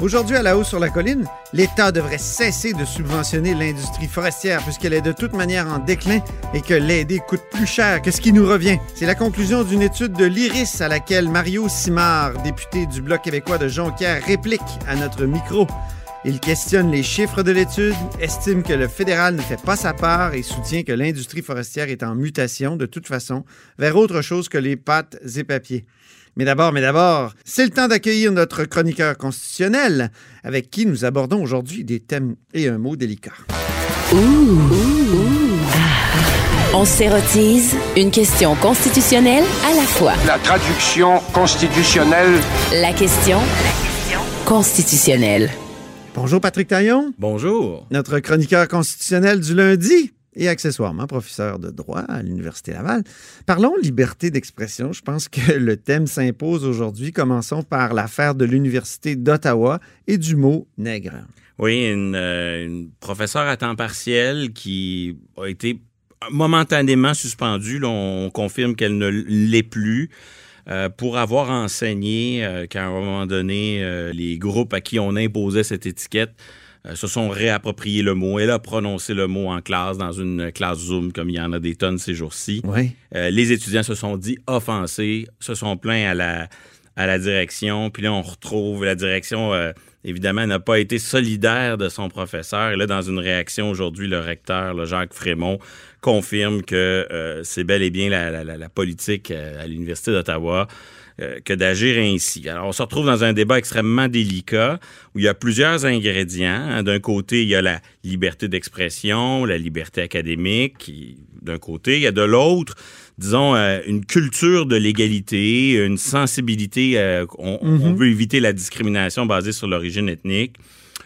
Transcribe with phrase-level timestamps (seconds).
[0.00, 4.92] Aujourd'hui, à la hausse sur la colline, l'État devrait cesser de subventionner l'industrie forestière puisqu'elle
[4.92, 6.20] est de toute manière en déclin
[6.54, 8.78] et que l'aider coûte plus cher que ce qui nous revient.
[8.94, 13.58] C'est la conclusion d'une étude de l'IRIS à laquelle Mario Simard, député du Bloc québécois
[13.58, 15.66] de Jonquière, réplique à notre micro.
[16.24, 20.34] Il questionne les chiffres de l'étude, estime que le fédéral ne fait pas sa part
[20.34, 23.44] et soutient que l'industrie forestière est en mutation de toute façon
[23.78, 25.86] vers autre chose que les pâtes et papiers.
[26.38, 30.12] Mais d'abord, mais d'abord, c'est le temps d'accueillir notre chroniqueur constitutionnel
[30.44, 33.32] avec qui nous abordons aujourd'hui des thèmes et un mot délicat.
[36.72, 40.12] On s'érotise une question constitutionnelle à la fois.
[40.28, 42.38] La traduction constitutionnelle
[42.72, 43.40] La question
[44.44, 45.50] constitutionnelle.
[46.14, 47.84] Bonjour Patrick Taillon, Bonjour.
[47.90, 53.02] notre chroniqueur constitutionnel du lundi et accessoirement professeur de droit à l'Université Laval.
[53.44, 54.92] Parlons liberté d'expression.
[54.92, 57.12] Je pense que le thème s'impose aujourd'hui.
[57.12, 61.26] Commençons par l'affaire de l'Université d'Ottawa et du mot nègre.
[61.58, 65.80] Oui, une, euh, professeure à temps partiel qui a été
[66.30, 67.80] momentanément suspendue.
[67.84, 70.08] On confirme qu'elle ne l'est plus.
[70.70, 75.62] euh, pour avoir enseigné euh, qu'à un moment donné, les groupes à qui on imposait
[75.62, 76.34] cette étiquette
[76.94, 78.38] se sont réappropriés le mot.
[78.38, 81.52] Elle a prononcé le mot en classe, dans une classe Zoom, comme il y en
[81.52, 82.60] a des tonnes ces jours-ci.
[82.64, 82.92] Oui.
[83.14, 86.48] Euh, les étudiants se sont dit offensés, se sont plaints à la,
[86.96, 87.90] à la direction.
[87.90, 89.72] Puis là, on retrouve la direction, euh,
[90.04, 92.70] évidemment, n'a pas été solidaire de son professeur.
[92.72, 95.58] Et là, dans une réaction aujourd'hui, le recteur, le Jacques Frémont,
[96.00, 100.12] confirme que euh, c'est bel et bien la, la- la- la politique euh, à l'Université
[100.12, 100.68] d'Ottawa
[101.20, 102.48] euh, que d'agir ainsi.
[102.48, 104.78] Alors, on se retrouve dans un débat extrêmement délicat
[105.14, 106.48] où il y a plusieurs ingrédients.
[106.50, 106.82] hein.
[106.82, 110.92] D'un côté, il y a la liberté d'expression, la liberté académique,
[111.42, 111.96] d'un côté.
[111.96, 112.74] Il y a de l'autre,
[113.18, 116.98] disons, euh, une culture de l'égalité, une sensibilité.
[116.98, 120.56] euh, on, on veut éviter la discrimination basée sur l'origine ethnique.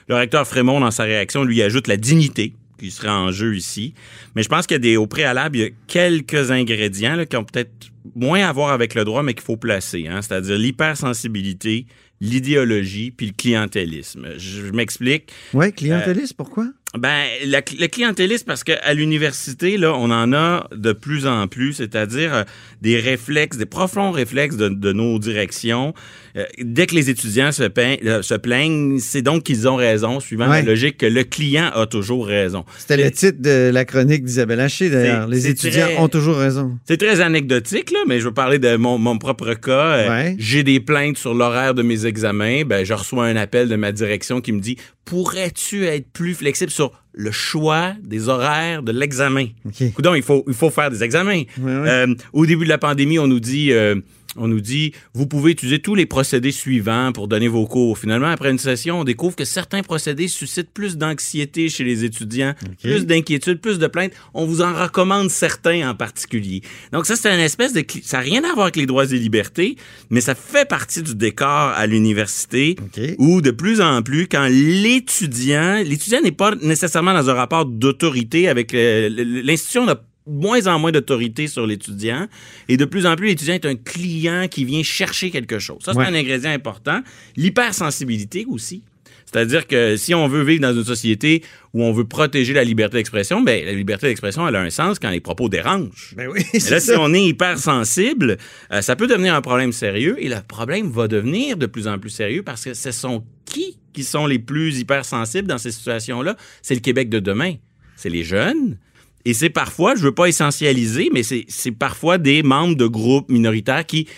[0.09, 3.95] Le recteur Frémont, dans sa réaction, lui ajoute la dignité qui serait en jeu ici.
[4.35, 7.37] Mais je pense qu'il y a des, au préalable, il y a quelques ingrédients qui
[7.37, 10.09] ont peut-être moins à voir avec le droit, mais qu'il faut placer.
[10.09, 11.87] Hein, C'est-à-dire l'hypersensibilité,
[12.21, 14.31] l'idéologie, puis le clientélisme.
[14.37, 15.31] Je, m'explique.
[15.55, 16.69] Oui, clientéliste, pourquoi?
[16.99, 21.73] Ben, la- le clientélisme, parce qu'à l'université, là, on en a de plus en plus,
[21.73, 22.43] c'est-à-dire euh,
[22.83, 25.95] des réflexes, des profonds réflexes de, de nos directions.
[26.37, 30.51] Euh, dès que les étudiants se, euh, se plaignent, c'est donc qu'ils ont raison, suivant
[30.51, 30.61] Ouais.
[30.61, 32.65] la logique que le client a toujours raison.
[32.79, 35.29] C'était le titre de la chronique d'Isabelle Haché, d'ailleurs.
[35.29, 36.79] Les étudiants très- ont toujours raison.
[36.87, 40.09] C'est très anecdotique, là, mais je veux parler de mon, mon propre cas.
[40.09, 40.37] Ouais.
[40.39, 42.65] J'ai des plaintes sur l'horaire de mes examens.
[42.65, 46.71] Ben, je reçois un appel de ma direction qui me dit Pourrais-tu être plus flexible
[46.71, 46.82] sur
[47.13, 49.47] le choix des horaires de l'examen?
[49.67, 49.93] OK.
[49.95, 51.43] Coudonc, il faut, il faut faire des examens.
[51.63, 53.73] Euh, au début de la pandémie, on nous dit.
[53.73, 53.97] euh,
[54.37, 57.99] on nous dit, vous pouvez utiliser tous les procédés suivants pour donner vos cours.
[57.99, 62.55] Finalement, après une session, on découvre que certains procédés suscitent plus d'anxiété chez les étudiants,
[62.83, 64.13] plus d'inquiétude, plus de plaintes.
[64.35, 66.63] On vous en recommande certains en particulier.
[66.93, 67.85] Donc ça, c'est une espèce de...
[68.03, 69.77] Ça n'a rien à voir avec les droits et libertés,
[70.11, 72.77] mais ça fait partie du décor à l'université
[73.19, 75.83] où de plus en plus, quand l'étudiant...
[75.85, 78.73] L'étudiant n'est pas nécessairement dans un rapport d'autorité avec...
[78.75, 79.09] euh,
[79.45, 82.29] L'institution n'a moins en moins d'autorité sur l'étudiant.
[82.69, 85.79] Et de plus en plus, l'étudiant est un client qui vient chercher quelque chose.
[85.85, 86.07] Ça, c'est Ouais.
[86.07, 87.01] un ingrédient important.
[87.37, 88.83] L'hypersensibilité aussi.
[89.25, 91.43] C'est-à-dire que si on veut vivre dans une société
[91.73, 94.99] où on veut protéger la liberté d'expression, ben la liberté d'expression, elle a un sens
[94.99, 96.13] quand les propos dérangent.
[96.17, 98.37] Ben oui, Mais là, si on est hypersensible,
[98.73, 101.99] euh, ça peut devenir un problème sérieux et le problème va devenir de plus en
[101.99, 106.37] plus sérieux parce que ce sont qui qui sont les plus hypersensibles dans ces situations-là?
[106.63, 107.55] C'est le Québec de demain.
[107.97, 108.79] C'est les jeunes.
[109.25, 113.87] Et c'est parfois, je veux pas essentialiser, mais c'est parfois des membres de groupes minoritaires
[113.87, 114.09] qui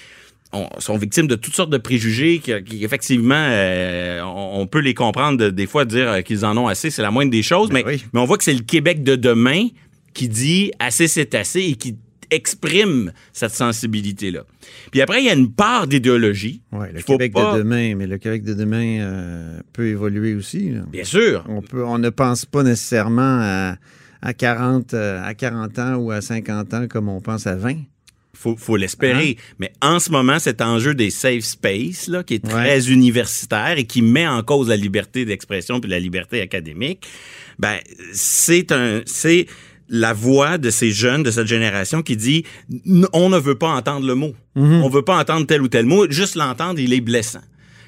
[0.52, 4.78] on- sont victimes de toutes sortes de préjugés qui, qui, effectivement, euh, on, on peut
[4.78, 7.42] les comprendre de- des fois dire euh, qu'ils en ont assez, c'est la moindre des
[7.42, 8.04] choses, mais, oui.
[8.12, 9.66] mais on voit que c'est le Québec de demain
[10.14, 11.96] qui dit assez c'est assez et qui
[12.30, 14.44] expriment cette sensibilité-là.
[14.90, 16.62] Puis après, il y a une part d'idéologie.
[16.72, 20.70] Ouais, le Québec pas- de demain, mais le Québec de demain euh, peut évoluer aussi.
[20.70, 20.80] là.
[20.90, 21.44] Bien sûr.
[21.48, 23.76] On, peut, on ne pense pas nécessairement à,
[24.24, 27.76] à 40, euh, à 40 ans ou à 50 ans comme on pense à 20.
[28.36, 29.36] faut, faut l'espérer.
[29.60, 32.92] Mais en ce moment, cet enjeu des safe space, là, qui est très Ouais.
[32.92, 37.06] universitaire et qui met en cause la liberté d'expression puis la liberté académique,
[37.58, 37.76] ben,
[38.12, 39.46] c'est un, c'est
[39.88, 42.44] la voix de ces jeunes de cette génération qui dit,
[43.12, 44.34] on ne veut pas entendre le mot.
[44.56, 46.10] On veut pas entendre tel ou tel mot.
[46.10, 47.42] Juste l'entendre, il est blessant.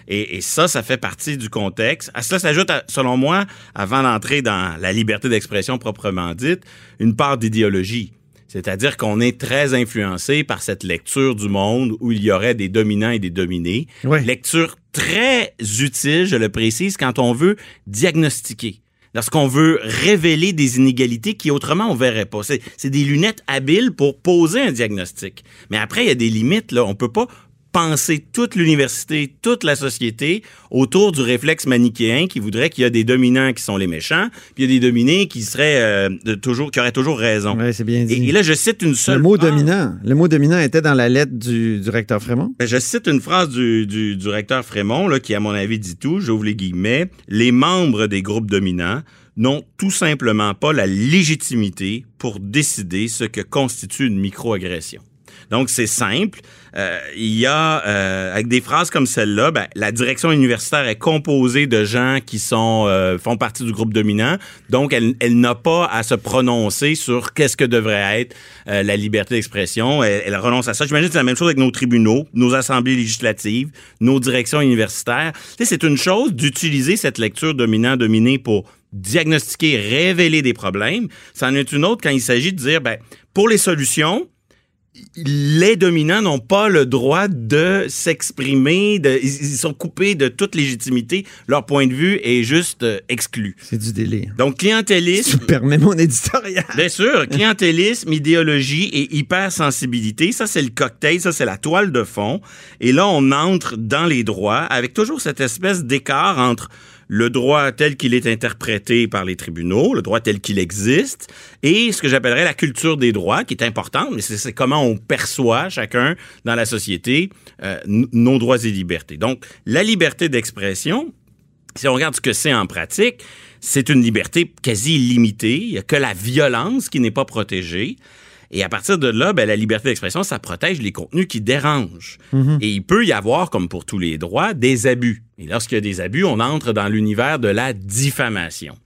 [0.08, 2.10] Et, et ça, ça fait partie du contexte.
[2.14, 6.62] À cela s'ajoute, selon moi, avant d'entrer dans la liberté d'expression proprement dite,
[6.98, 8.12] une part d'idéologie.
[8.48, 12.68] C'est-à-dire qu'on est très influencé par cette lecture du monde où il y aurait des
[12.68, 13.88] dominants et des dominés.
[14.04, 14.22] Ouais.
[14.22, 17.56] Lecture très utile, je le précise, quand on veut
[17.86, 18.80] diagnostiquer.
[19.14, 22.42] Lorsqu'on veut révéler des inégalités qui autrement on verrait pas.
[22.42, 25.42] C'est, c'est des lunettes habiles pour poser un diagnostic.
[25.70, 26.84] Mais après, il y a des limites, là.
[26.84, 27.26] On peut pas
[27.76, 32.90] penser toute l'université, toute la société autour du réflexe manichéen qui voudrait qu'il y a
[32.90, 36.08] des dominants qui sont les méchants, puis il y a des dominés qui seraient euh,
[36.24, 37.54] de toujours, qui auraient toujours raison.
[37.58, 38.14] Oui, c'est bien dit.
[38.14, 39.50] Et, et là, je cite une seule le mot phrase.
[39.50, 39.94] dominant.
[40.02, 42.54] Le mot dominant était dans la lettre du, du recteur Frémont?
[42.58, 45.78] Ben, Je cite une phrase du, du, du recteur Frémont, là, qui, à mon avis,
[45.78, 46.18] dit tout.
[46.20, 47.10] J'ouvre les guillemets.
[47.28, 49.02] Les membres des groupes dominants
[49.36, 55.02] n'ont tout simplement pas la légitimité pour décider ce que constitue une microagression.
[55.50, 56.40] Donc, c'est simple.
[56.76, 60.98] Euh, il y a, euh, avec des phrases comme celle-là, ben, la direction universitaire est
[60.98, 64.36] composée de gens qui sont euh, font partie du groupe dominant.
[64.68, 68.36] Donc, elle, elle n'a pas à se prononcer sur qu'est-ce que devrait être
[68.68, 70.02] euh, la liberté d'expression.
[70.02, 70.84] Elle, elle renonce à ça.
[70.84, 73.70] J'imagine que c'est la même chose avec nos tribunaux, nos assemblées législatives,
[74.00, 75.32] nos directions universitaires.
[75.56, 81.08] Tu sais, c'est une chose d'utiliser cette lecture dominant-dominé pour diagnostiquer, révéler des problèmes.
[81.34, 82.98] C'en est une autre quand il s'agit de dire, ben,
[83.34, 84.28] pour les solutions,
[85.16, 91.24] les dominants n'ont pas le droit de s'exprimer, ils sont coupés de toute légitimité.
[91.46, 93.56] Leur point de vue est juste euh, exclu.
[93.62, 94.32] C'est du délire.
[94.36, 96.64] Donc, Si clientélisme, tu permets mon éditorial.
[96.76, 102.04] bien sûr, clientélisme, idéologie et hypersensibilité, ça c'est le cocktail, ça c'est la toile de
[102.04, 102.40] fond.
[102.80, 106.68] Et là, on entre dans les droits avec toujours cette espèce d'écart entre
[107.08, 111.32] le droit tel qu'il est interprété par les tribunaux, le droit tel qu'il existe,
[111.62, 114.96] et ce que j'appellerais la culture des droits, qui est importante, mais c'est comment on
[114.96, 117.30] perçoit chacun dans la société
[117.62, 119.16] euh, nos droits et libertés.
[119.16, 121.12] Donc, la liberté d'expression,
[121.76, 123.22] si on regarde ce que c'est en pratique,
[123.60, 125.58] c'est une liberté quasi illimitée.
[125.58, 127.96] Il n'y a que la violence qui n'est pas protégée.
[128.50, 132.18] Et à partir de là, ben, la liberté d'expression, ça protège les contenus qui dérangent.
[132.60, 135.22] Et il peut y avoir, comme pour tous les droits, des abus.
[135.38, 138.76] Et lorsqu'il y a des abus, on entre dans l'univers de la diffamation.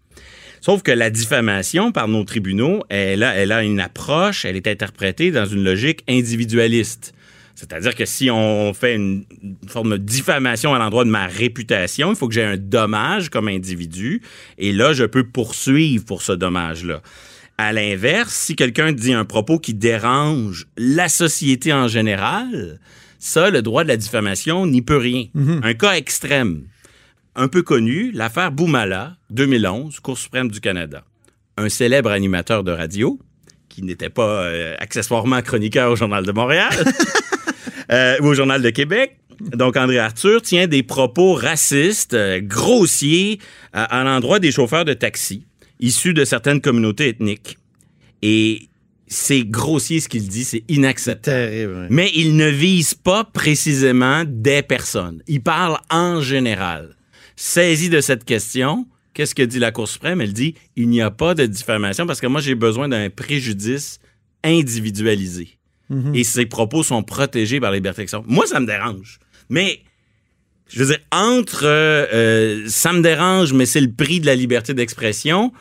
[0.60, 4.66] Sauf que la diffamation par nos tribunaux, elle a, elle a une approche, elle est
[4.66, 7.14] interprétée dans une logique individualiste.
[7.54, 12.10] C'est-à-dire que si on fait une, une forme de diffamation à l'endroit de ma réputation,
[12.10, 14.22] il faut que j'ai un dommage comme individu.
[14.58, 17.02] Et là, je peux poursuivre pour ce dommage-là.
[17.62, 22.80] À l'inverse, si quelqu'un dit un propos qui dérange la société en général,
[23.18, 25.26] ça, le droit de la diffamation n'y peut rien.
[25.62, 26.62] Un cas extrême,
[27.36, 31.04] un peu connu, l'affaire Boumala, 2011, Cour suprême du Canada.
[31.58, 33.18] Un célèbre animateur de radio,
[33.68, 36.72] qui n'était pas euh, accessoirement chroniqueur au Journal de Montréal,
[37.92, 39.18] euh, ou au Journal de Québec.
[39.38, 43.38] Donc, André Arthur tient des propos racistes, euh, grossiers,
[43.74, 45.44] à, à l'endroit des chauffeurs de taxi,
[45.80, 47.58] issus de certaines communautés ethniques.
[48.22, 48.68] Et
[49.06, 51.50] c'est grossier ce qu'il dit, c'est inacceptable.
[51.50, 51.86] Terrible.
[51.90, 55.22] Mais il ne vise pas précisément des personnes.
[55.26, 56.96] Il parle en général.
[57.34, 60.20] Saisi de cette question, qu'est-ce que dit la Cour suprême?
[60.20, 63.98] Elle dit, il n'y a pas de diffamation parce que moi, j'ai besoin d'un préjudice
[64.44, 65.56] individualisé.
[66.14, 68.24] Et ses propos sont protégés par la liberté d'expression.
[68.28, 69.18] Moi, ça me dérange.
[69.48, 69.80] Mais,
[70.68, 74.36] je veux dire, entre euh, euh, ça me dérange, mais c'est le prix de la
[74.36, 75.52] liberté d'expression,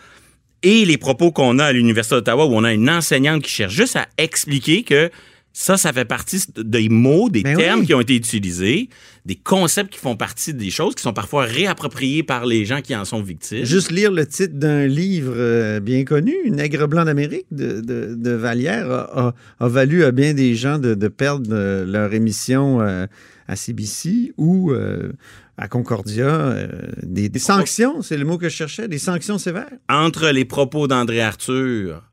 [0.63, 3.73] et les propos qu'on a à l'Université d'Ottawa où on a une enseignante qui cherche
[3.73, 5.09] juste à expliquer que
[5.51, 7.87] ça, ça fait partie des mots, des Ben termes oui.
[7.87, 8.87] qui ont été utilisés,
[9.25, 12.95] des concepts qui font partie des choses qui sont parfois réappropriés par les gens qui
[12.95, 13.65] en sont victimes.
[13.65, 18.31] Juste lire le titre d'un livre euh, bien connu, Nègre blanc d'Amérique de, de, de
[18.31, 22.79] Vallière, a, a- a valu à bien des gens de, de perdre euh, leur émission
[22.81, 23.07] euh,
[23.49, 25.11] à CBC ou euh,
[25.57, 26.27] à Concordia.
[26.27, 26.67] euh,
[27.03, 29.69] des, des sanctions, c'est le mot que je cherchais, des sanctions sévères?
[29.89, 32.03] entre les propos d'André Arthur,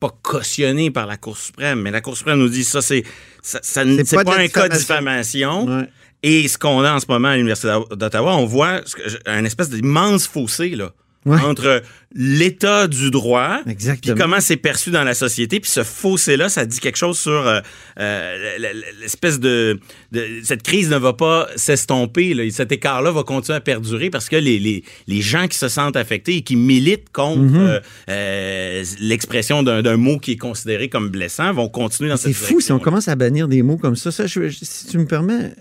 [0.00, 3.04] pas cautionnés par la Cour suprême, mais la Cour suprême nous dit ça, c'est
[3.42, 5.66] ça, C'est pas un cas de diffamation.
[5.66, 5.88] Ouais.
[6.22, 8.80] Et ce qu'on a en ce moment à l'Université d'O- d'Ottawa, on voit
[9.26, 10.92] un espèce d'immense fossé là,
[11.26, 11.36] Ouais.
[11.42, 11.82] entre
[12.14, 16.80] l'état du droit, puis comment c'est perçu dans la société, puis ce fossé-là, ça dit
[16.80, 17.60] quelque chose sur euh,
[17.98, 18.56] euh,
[19.02, 19.78] l'espèce de,
[20.12, 22.48] de- Cette crise ne va pas s'estomper, là.
[22.50, 25.96] cet écart-là va continuer à perdurer parce que les, les, les gens qui se sentent
[25.96, 27.80] affectés et qui militent contre Mhm.
[28.08, 32.46] euh, l'expression d'un d'un mot qui est considéré comme blessant vont continuer dans cette C'est
[32.46, 34.10] fou si on commence à bannir des mots comme ça.
[34.10, 35.52] ça je- je- si tu me permets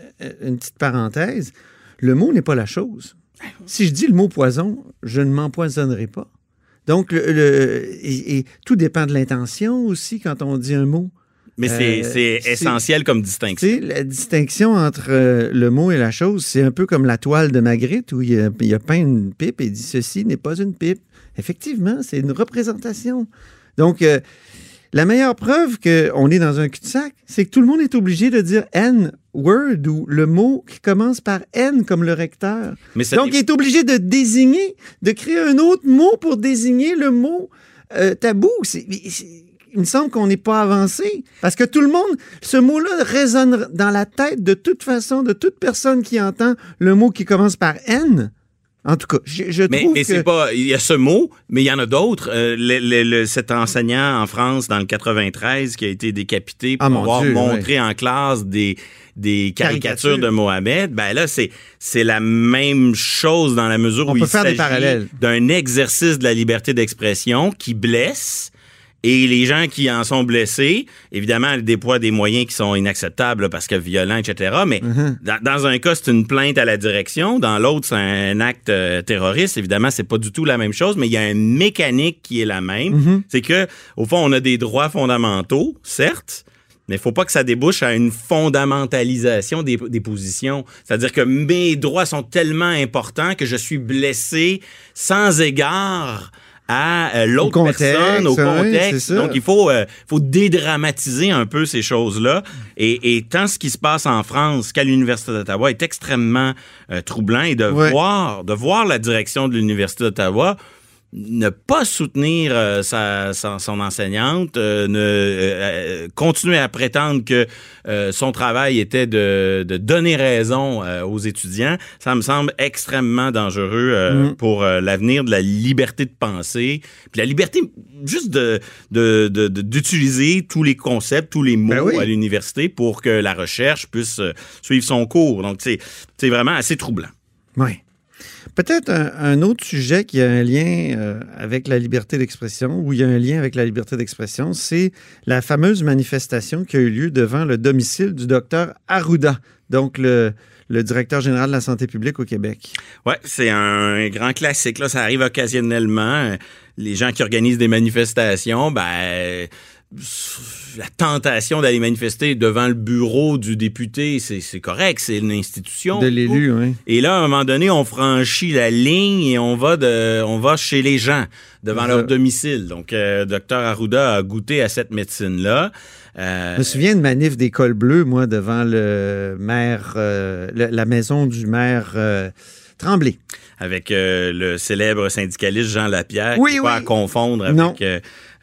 [0.42, 1.52] une petite parenthèse,
[2.00, 3.18] le mot n'est pas la chose.
[3.66, 6.28] Si je dis le mot poison, je ne m'empoisonnerai pas.
[6.88, 11.10] Donc, le, le- et, et tout dépend de l'intention aussi quand on dit un mot.
[11.58, 13.80] Mais c'est Euh, essentiel comme distinction.
[13.82, 17.52] la distinction entre euh, le mot et la chose, c'est un peu comme la toile
[17.52, 20.56] de Magritte où il a, il a peint une pipe et dit ceci n'est pas
[20.56, 21.02] une pipe.
[21.38, 23.28] Effectivement, c'est une représentation.
[23.78, 24.20] Donc, euh,
[24.94, 28.30] la meilleure preuve qu'on est dans un cul-de-sac, c'est que tout le monde est obligé
[28.30, 32.74] de dire N word ou le mot qui commence par N comme le recteur.
[32.96, 36.96] Mais ça Donc, il est obligé de désigner, de créer un autre mot pour désigner
[36.96, 37.50] le mot
[37.96, 38.50] euh, tabou.
[38.64, 38.86] C'est-
[39.72, 41.24] il me semble qu'on n'est pas avancé.
[41.42, 45.34] Parce que tout le monde, ce mot-là résonne dans la tête de toute façon, de
[45.34, 48.32] toute personne qui entend le mot qui commence par N.
[48.92, 50.08] En tout cas, je, je Mais, trouve mais que...
[50.08, 50.54] c'est pas.
[50.54, 52.30] Il y a ce mot, mais il y en a d'autres.
[52.34, 56.78] Euh, le- le- le- cet enseignant en France dans le 93 qui a été décapité
[56.78, 58.78] pour Ah, avoir Dieu, montré en classe des
[59.16, 64.12] des caricatures de Mohamed, ben là c'est c'est la même chose dans la mesure On
[64.12, 64.56] où peut il s'agit
[65.20, 68.52] d'un exercice de la liberté d'expression qui blesse
[69.04, 73.44] et les gens qui en sont blessés, évidemment, ils déploient des moyens qui sont inacceptables
[73.44, 74.64] là, parce que violents, etc.
[74.68, 75.18] Mais Mm-hmm.
[75.22, 77.40] dans, dans un cas, c'est une plainte à la direction.
[77.40, 79.58] Dans l'autre, c'est un acte euh, terroriste.
[79.58, 82.42] Évidemment, c'est pas du tout la même chose, mais il y a une mécanique qui
[82.42, 82.98] est la même.
[82.98, 83.22] Mm-hmm.
[83.28, 86.46] C'est que, au fond, on a des droits fondamentaux, certes,
[86.88, 90.66] mais il faut pas que ça débouche à une fondamentalisation des, des positions.
[90.84, 94.62] C'est-à-dire que mes droits sont tellement importants que je suis blessé
[94.96, 96.32] sans égard
[96.70, 99.12] à euh, l'autre personne, au contexte.
[99.12, 102.44] Donc, il faut, euh, faut dédramatiser un peu ces choses-là.
[102.78, 106.54] Et, et tant ce qui se passe en France qu'à l'Université d'Ottawa est extrêmement
[106.92, 110.58] euh, troublant et de voir de voir la direction de l'Université d'Ottawa
[111.12, 117.48] ne pas soutenir euh, sa, sa- son enseignante, euh, ne euh, continuer à prétendre que
[118.12, 124.36] son travail était de, de donner raison aux étudiants, ça me semble extrêmement dangereux Mm.
[124.36, 127.62] pour l'avenir de la liberté de penser, puis la liberté
[128.06, 128.60] juste de
[128.92, 131.98] de- de- de- d'utiliser tous les concepts, tous les mots Ben oui.
[131.98, 134.22] à l'université pour que la recherche puisse
[134.62, 135.42] suivre son cours.
[135.42, 135.80] Donc c'est
[136.18, 137.10] c'est vraiment assez troublant.
[137.58, 137.80] Oui.
[138.56, 143.00] Peut-être un, autre sujet qui a un lien euh, avec la liberté d'expression, ou il
[143.00, 144.92] y a un lien avec la liberté d'expression, c'est
[145.26, 149.40] la fameuse manifestation qui a eu lieu devant le domicile du docteur Arruda,
[149.70, 150.34] donc le,
[150.70, 152.74] directeur général de la santé publique au Québec.
[153.06, 154.80] Ouais, c'est un grand classique.
[154.80, 156.36] Là, ça arrive occasionnellement.
[156.78, 159.48] Les gens qui organisent des manifestations, ben,
[160.78, 166.00] la tentation d'aller manifester devant le bureau du député, c'est correct, c'est une institution.
[166.00, 166.76] De l'élu, oui.
[166.86, 170.38] Et là, à un moment donné, on franchit la ligne et on va de, on
[170.40, 171.26] va chez les gens,
[171.64, 172.68] devant leur domicile.
[172.68, 175.72] Donc, euh, docteur Arruda a goûté à cette médecine-là.
[176.20, 180.68] Euh, Je me souviens de manif des cols bleus, moi, devant le maire, euh, le-
[180.68, 182.30] la maison du maire euh,
[182.78, 183.18] Tremblay.
[183.58, 186.78] avec le célèbre syndicaliste Jean Lapierre, Oui, qui pas oui.
[186.78, 187.84] à confondre avec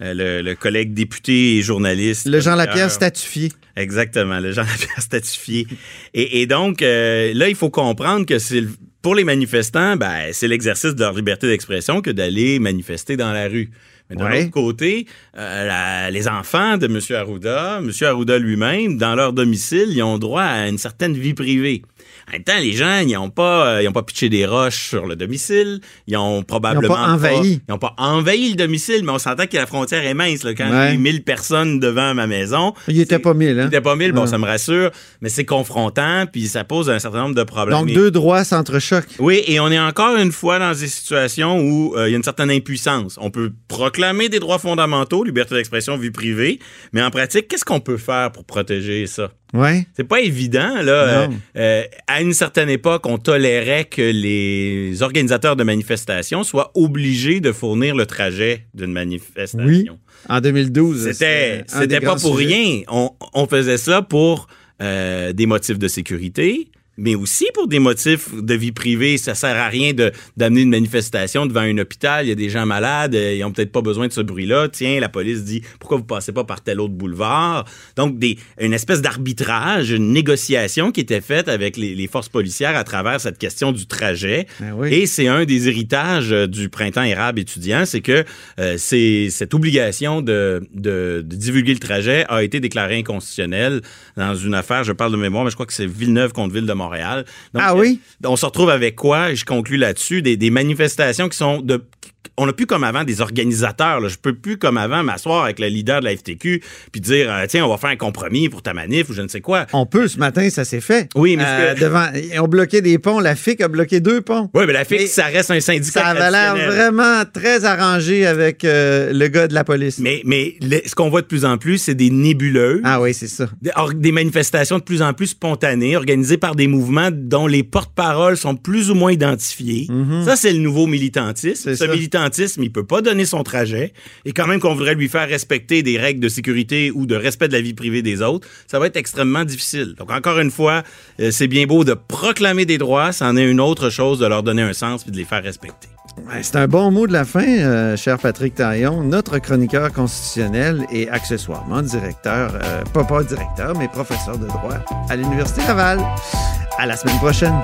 [0.00, 2.26] le, le collègue député et journaliste.
[2.26, 2.54] Le Jean.
[2.56, 3.50] Lapierre statufié.
[3.76, 5.66] Exactement, le Jean Lapierre statifié.
[6.14, 8.62] Et, et donc, euh, là, il faut comprendre que c'est
[9.02, 13.46] pour les manifestants, ben, c'est l'exercice de leur liberté d'expression que d'aller manifester dans la
[13.48, 13.70] rue.
[14.10, 14.42] Mais d'un Ouais.
[14.42, 17.00] autre côté, euh, la- les enfants de M.
[17.16, 17.90] Arruda, M.
[18.02, 21.82] Arruda lui-même, dans leur domicile, ils ont droit à une certaine vie privée.
[22.28, 24.88] En même temps, les gens, ils n'ont pas, euh, ils ont pas pitché des roches
[24.88, 25.80] sur le domicile.
[26.06, 27.60] Ils ont probablement envahi.
[27.68, 30.42] ils n'ont pas envahi le domicile, mais on s'entend que la frontière est mince.
[30.42, 30.90] Là, quand Ouais.
[30.92, 33.64] j'ai 1000 personnes devant ma maison, Il était c'est- pas mille, hein?
[33.64, 34.26] il était pas mille, bon, Ouais.
[34.26, 37.78] ça me rassure, mais c'est confrontant, puis ça pose un certain nombre de problèmes.
[37.78, 39.06] Donc, Et- deux droits s'entrechoquent.
[39.18, 42.16] Oui, et on est encore une fois dans des situations où euh, il y a
[42.16, 43.16] une certaine impuissance.
[43.20, 46.58] On peut proclamer des droits fondamentaux, liberté d'expression, vie privée,
[46.92, 49.30] mais en pratique, qu'est-ce qu'on peut faire pour protéger ça?
[49.54, 49.86] Ouais.
[49.94, 50.92] C'est pas évident, là.
[50.92, 57.40] Euh, euh, à une certaine époque, on tolérait que les organisateurs de manifestations soient obligés
[57.40, 59.60] de fournir le trajet d'une manifestation.
[59.64, 59.88] Oui.
[60.28, 61.12] En 2012.
[61.12, 62.54] C'était, c'était pas pour sujets.
[62.54, 62.80] rien.
[62.88, 64.48] On, on faisait ça pour
[64.82, 69.18] euh, des motifs de sécurité, mais aussi pour des motifs de vie privée.
[69.18, 69.92] Ça sert à rien
[70.36, 72.24] d'amener une manifestation devant un hôpital.
[72.24, 74.68] Il y a des gens malades, euh, ils ont peut-être pas besoin de ce bruit-là.
[74.68, 77.64] Tiens, la police dit pourquoi vous passez pas par tel autre boulevard?
[77.96, 82.76] Donc des une espèce d'arbitrage, une négociation qui était faite avec les, les forces policières
[82.76, 84.46] à travers cette question du trajet.
[84.60, 84.92] Ben oui.
[84.92, 88.24] Et c'est un des héritages euh, du printemps érable étudiant, c'est que
[88.58, 93.82] euh, c'est cette obligation de, de, de divulguer le trajet a été déclarée inconstitutionnelle
[94.16, 94.84] dans une affaire.
[94.84, 96.85] Je parle de mémoire, mais je crois que c'est Villeneuve contre Ville de Montréal.
[97.54, 98.00] Donc, Ah oui?
[98.24, 99.34] euh, On se retrouve avec quoi?
[99.34, 100.22] Je conclus là-dessus.
[100.22, 101.84] Des, des manifestations qui sont de
[102.38, 104.00] on n'a plus comme avant des organisateurs.
[104.00, 104.08] Là.
[104.08, 106.62] Je peux plus comme avant m'asseoir avec le leader de la FTQ
[106.92, 109.28] puis dire euh, tiens on va faire un compromis pour ta manif ou je ne
[109.28, 109.66] sais quoi.
[109.72, 111.08] On peut, ce matin, ça s'est fait.
[111.14, 113.20] Oui, mais Euh, que- devant, ils ont bloqué des ponts.
[113.20, 114.50] La FIC a bloqué deux ponts.
[114.54, 118.26] Oui, mais la FIC, Mais ça reste un syndicat Ça avait l'air vraiment très arrangé
[118.26, 119.98] avec euh, le gars de la police.
[119.98, 122.80] Mais, mais le- ce qu'on voit de plus en plus, c'est des nébuleux.
[122.84, 123.48] Ah oui, c'est ça.
[123.62, 127.62] Des, or- des manifestations de plus en plus spontanées, organisées par des mouvements dont les
[127.62, 129.88] porte-paroles sont plus ou moins identifiés.
[130.24, 131.70] Ça, c'est le nouveau militantisme.
[131.70, 131.86] Ce ça.
[131.86, 132.25] militantisme,
[132.58, 133.92] il peut pas donner son trajet.
[134.24, 137.48] Et quand même qu'on voudrait lui faire respecter des règles de sécurité ou de respect
[137.48, 139.94] de la vie privée des autres, ça va être extrêmement difficile.
[139.98, 140.82] Donc, encore une fois,
[141.20, 144.42] euh, c'est bien beau de proclamer des droits, c'en est une autre chose de leur
[144.42, 145.88] donner un sens puis de les faire respecter.
[146.42, 151.08] C'est un bon mot de la fin, euh, cher Patrick Taillon, notre chroniqueur constitutionnel et
[151.08, 154.78] accessoirement directeur, euh, pas pas directeur, mais professeur de droit
[155.08, 156.00] à l'Université Laval.
[156.78, 157.54] À la semaine prochaine.